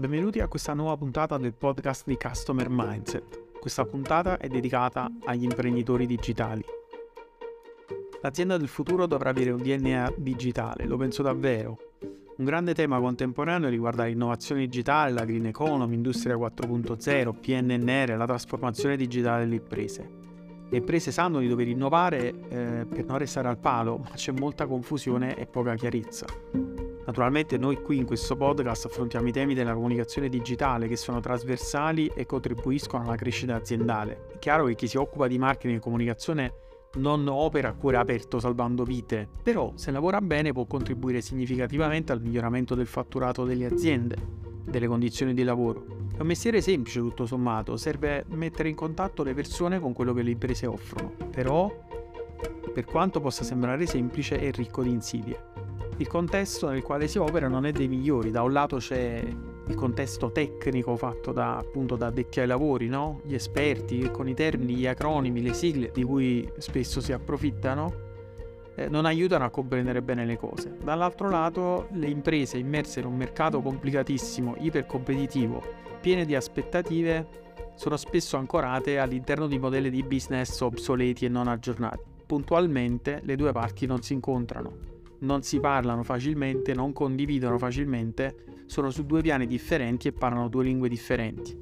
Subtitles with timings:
[0.00, 3.58] benvenuti a questa nuova puntata del podcast di Customer Mindset.
[3.60, 6.64] Questa puntata è dedicata agli imprenditori digitali.
[8.22, 11.76] L'azienda del futuro dovrà avere un DNA digitale, lo penso davvero.
[12.38, 18.96] Un grande tema contemporaneo riguarda l'innovazione digitale, la green economy, industria 4.0, PNNR, la trasformazione
[18.96, 20.08] digitale delle imprese.
[20.70, 24.66] Le imprese sanno di dover innovare eh, per non restare al palo, ma c'è molta
[24.66, 26.24] confusione e poca chiarezza.
[27.10, 32.08] Naturalmente noi qui in questo podcast affrontiamo i temi della comunicazione digitale che sono trasversali
[32.14, 34.28] e contribuiscono alla crescita aziendale.
[34.34, 36.52] È chiaro che chi si occupa di marketing e comunicazione
[36.98, 42.20] non opera a cuore aperto salvando vite, però se lavora bene può contribuire significativamente al
[42.20, 44.14] miglioramento del fatturato delle aziende,
[44.62, 45.86] delle condizioni di lavoro.
[46.16, 50.22] È un mestiere semplice tutto sommato, serve mettere in contatto le persone con quello che
[50.22, 51.76] le imprese offrono, però
[52.72, 55.49] per quanto possa sembrare semplice è ricco di insidie
[56.00, 58.30] il contesto nel quale si opera non è dei migliori.
[58.30, 59.22] Da un lato c'è
[59.66, 63.20] il contesto tecnico fatto da, appunto da addetti ai lavori, no?
[63.24, 68.08] gli esperti con i termini, gli acronimi, le sigle di cui spesso si approfittano,
[68.76, 70.74] eh, non aiutano a comprendere bene le cose.
[70.82, 75.62] Dall'altro lato le imprese immerse in un mercato complicatissimo, ipercompetitivo,
[76.00, 77.38] piene di aspettative,
[77.74, 82.08] sono spesso ancorate all'interno di modelli di business obsoleti e non aggiornati.
[82.24, 88.90] Puntualmente le due parti non si incontrano non si parlano facilmente, non condividono facilmente, sono
[88.90, 91.58] su due piani differenti e parlano due lingue differenti.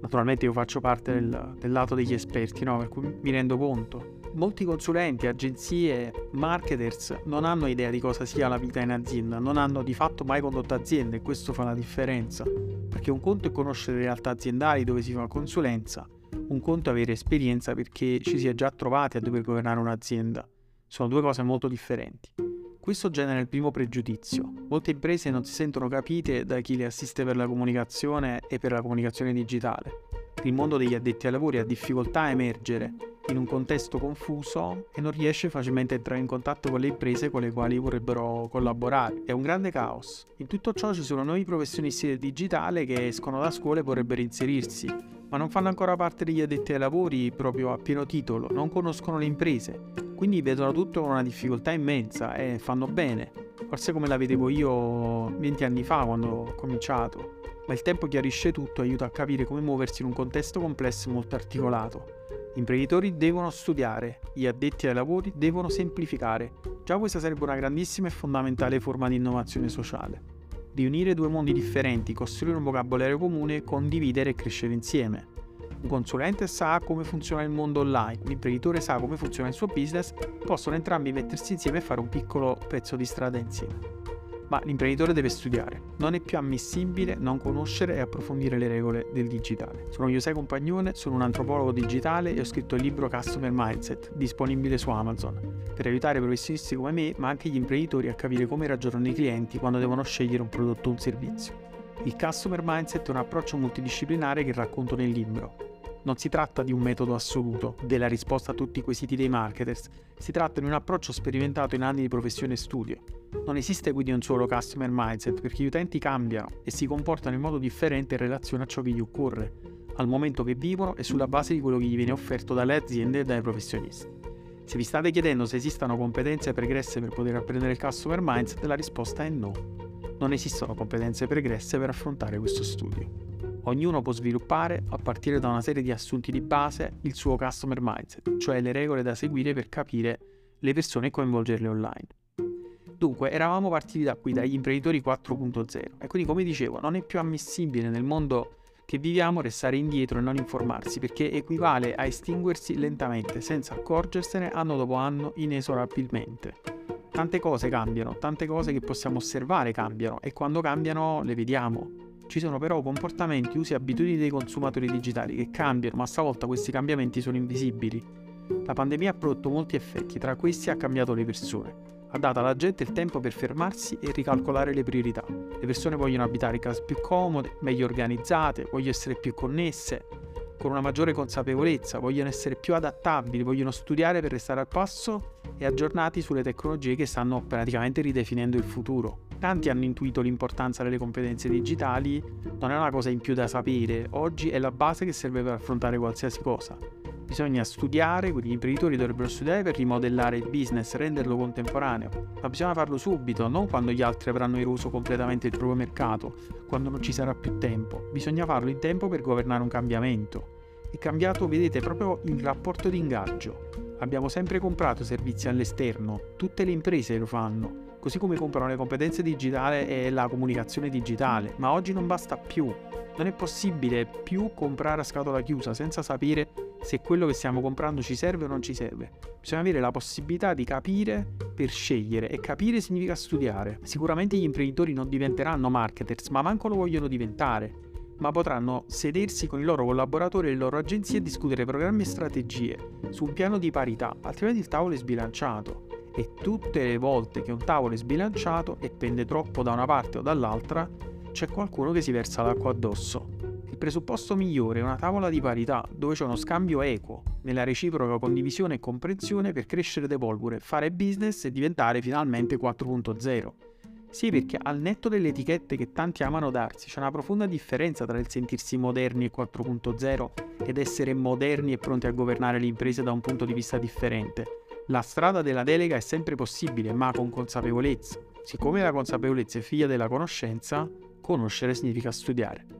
[0.00, 2.78] Naturalmente io faccio parte del, del lato degli esperti, no?
[2.78, 4.16] per cui mi rendo conto.
[4.34, 9.56] Molti consulenti, agenzie, marketers non hanno idea di cosa sia la vita in azienda, non
[9.56, 12.44] hanno di fatto mai condotto aziende e questo fa la differenza.
[12.44, 16.06] Perché un conto è conoscere le realtà aziendali dove si fa consulenza,
[16.48, 20.46] un conto è avere esperienza perché ci si è già trovati a dover governare un'azienda.
[20.86, 22.47] Sono due cose molto differenti.
[22.88, 24.50] Questo genera il primo pregiudizio.
[24.66, 28.72] Molte imprese non si sentono capite da chi le assiste per la comunicazione e per
[28.72, 30.04] la comunicazione digitale.
[30.44, 32.94] Il mondo degli addetti ai lavori ha difficoltà a emergere
[33.28, 37.30] in un contesto confuso e non riesce facilmente a entrare in contatto con le imprese
[37.30, 39.22] con le quali vorrebbero collaborare.
[39.24, 40.26] È un grande caos.
[40.36, 44.20] In tutto ciò ci sono nuovi professionisti del digitale che escono da scuola e vorrebbero
[44.20, 44.86] inserirsi,
[45.28, 49.18] ma non fanno ancora parte degli addetti ai lavori proprio a pieno titolo, non conoscono
[49.18, 53.30] le imprese quindi vedono tutto con una difficoltà immensa e fanno bene.
[53.68, 57.36] Forse come la vedevo io 20 anni fa quando ho cominciato.
[57.68, 61.08] Ma il tempo chiarisce tutto e aiuta a capire come muoversi in un contesto complesso
[61.08, 62.17] e molto articolato.
[62.58, 66.54] Imprenditori devono studiare, gli addetti ai lavori devono semplificare.
[66.82, 70.20] Già questa sarebbe una grandissima e fondamentale forma di innovazione sociale.
[70.74, 75.28] Riunire due mondi differenti, costruire un vocabolario comune, condividere e crescere insieme.
[75.82, 79.68] Un consulente sa come funziona il mondo online, un imprenditore sa come funziona il suo
[79.68, 80.12] business,
[80.44, 83.97] possono entrambi mettersi insieme e fare un piccolo pezzo di strada insieme.
[84.48, 89.28] Ma l'imprenditore deve studiare, non è più ammissibile non conoscere e approfondire le regole del
[89.28, 89.86] digitale.
[89.90, 94.78] Sono José Compagnone, sono un antropologo digitale e ho scritto il libro Customer Mindset, disponibile
[94.78, 99.06] su Amazon, per aiutare professionisti come me, ma anche gli imprenditori a capire come ragionano
[99.08, 101.66] i clienti quando devono scegliere un prodotto o un servizio.
[102.04, 105.77] Il Customer Mindset è un approccio multidisciplinare che racconto nel libro
[106.08, 109.90] non si tratta di un metodo assoluto, della risposta a tutti i quesiti dei marketers,
[110.16, 112.96] si tratta di un approccio sperimentato in anni di professione e studio.
[113.44, 117.42] Non esiste quindi un solo customer mindset perché gli utenti cambiano e si comportano in
[117.42, 119.52] modo differente in relazione a ciò che gli occorre,
[119.96, 123.20] al momento che vivono e sulla base di quello che gli viene offerto dalle aziende
[123.20, 124.08] e dai professionisti.
[124.64, 128.74] Se vi state chiedendo se esistano competenze pregresse per poter apprendere il customer mindset, la
[128.74, 129.52] risposta è no.
[130.18, 133.27] Non esistono competenze pregresse per affrontare questo studio.
[133.68, 137.80] Ognuno può sviluppare, a partire da una serie di assunti di base, il suo customer
[137.82, 140.18] mindset, cioè le regole da seguire per capire
[140.58, 142.06] le persone e coinvolgerle online.
[142.96, 147.18] Dunque, eravamo partiti da qui, dagli imprenditori 4.0 e quindi come dicevo, non è più
[147.18, 148.54] ammissibile nel mondo
[148.86, 154.78] che viviamo restare indietro e non informarsi perché equivale a estinguersi lentamente, senza accorgersene anno
[154.78, 156.54] dopo anno, inesorabilmente.
[157.10, 162.38] Tante cose cambiano, tante cose che possiamo osservare cambiano e quando cambiano le vediamo, ci
[162.38, 167.20] sono però comportamenti, usi e abitudini dei consumatori digitali che cambiano, ma stavolta questi cambiamenti
[167.20, 168.00] sono invisibili.
[168.64, 171.86] La pandemia ha prodotto molti effetti, tra questi ha cambiato le persone.
[172.10, 175.24] Ha dato alla gente il tempo per fermarsi e ricalcolare le priorità.
[175.26, 180.06] Le persone vogliono abitare case più comode, meglio organizzate, vogliono essere più connesse,
[180.58, 185.64] con una maggiore consapevolezza, vogliono essere più adattabili, vogliono studiare per restare al passo e
[185.64, 189.26] aggiornati sulle tecnologie che stanno praticamente ridefinendo il futuro.
[189.38, 192.22] Tanti hanno intuito l'importanza delle competenze digitali,
[192.58, 195.52] non è una cosa in più da sapere, oggi è la base che serve per
[195.52, 196.76] affrontare qualsiasi cosa.
[197.24, 202.08] Bisogna studiare, quindi gli imprenditori dovrebbero studiare per rimodellare il business, renderlo contemporaneo,
[202.40, 206.34] ma bisogna farlo subito, non quando gli altri avranno eroso completamente il proprio mercato,
[206.66, 208.08] quando non ci sarà più tempo.
[208.12, 210.56] Bisogna farlo in tempo per governare un cambiamento.
[210.90, 213.96] È cambiato, vedete, proprio il rapporto di ingaggio.
[213.98, 219.22] Abbiamo sempre comprato servizi all'esterno, tutte le imprese lo fanno così come comprano le competenze
[219.22, 222.72] digitali e la comunicazione digitale, ma oggi non basta più.
[223.16, 226.48] Non è possibile più comprare a scatola chiusa senza sapere
[226.80, 229.10] se quello che stiamo comprando ci serve o non ci serve.
[229.40, 233.78] Bisogna avere la possibilità di capire per scegliere e capire significa studiare.
[233.82, 237.86] Sicuramente gli imprenditori non diventeranno marketers, ma manco lo vogliono diventare
[238.18, 242.06] ma potranno sedersi con i loro collaboratori e le loro agenzie e discutere programmi e
[242.06, 242.76] strategie
[243.10, 247.52] su un piano di parità, altrimenti il tavolo è sbilanciato e tutte le volte che
[247.52, 250.88] un tavolo è sbilanciato e pende troppo da una parte o dall'altra,
[251.30, 253.47] c'è qualcuno che si versa l'acqua addosso.
[253.78, 258.18] Il presupposto migliore è una tavola di parità dove c'è uno scambio equo, nella reciproca
[258.18, 263.52] condivisione e comprensione per crescere ed evolvere, fare business e diventare finalmente 4.0.
[264.10, 268.18] Sì, perché al netto delle etichette che tanti amano darsi, c'è una profonda differenza tra
[268.18, 270.30] il sentirsi moderni e 4.0
[270.64, 274.44] ed essere moderni e pronti a governare le imprese da un punto di vista differente.
[274.88, 278.18] La strada della delega è sempre possibile, ma con consapevolezza.
[278.42, 280.90] Siccome la consapevolezza è figlia della conoscenza,
[281.20, 282.77] conoscere significa studiare.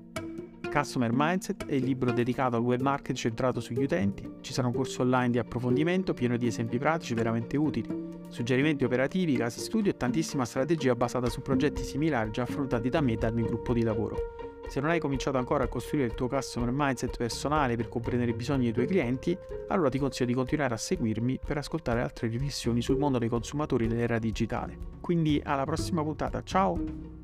[0.78, 4.36] Customer Mindset è il libro dedicato al web market centrato sugli utenti.
[4.40, 7.88] Ci sarà un corso online di approfondimento pieno di esempi pratici veramente utili,
[8.28, 13.14] suggerimenti operativi, casi studio e tantissima strategia basata su progetti similari già affrontati da me
[13.14, 14.36] e dal mio gruppo di lavoro.
[14.68, 18.34] Se non hai cominciato ancora a costruire il tuo customer mindset personale per comprendere i
[18.34, 19.36] bisogni dei tuoi clienti,
[19.68, 23.88] allora ti consiglio di continuare a seguirmi per ascoltare altre riflessioni sul mondo dei consumatori
[23.88, 24.78] dell'era digitale.
[25.00, 27.16] Quindi alla prossima puntata, ciao!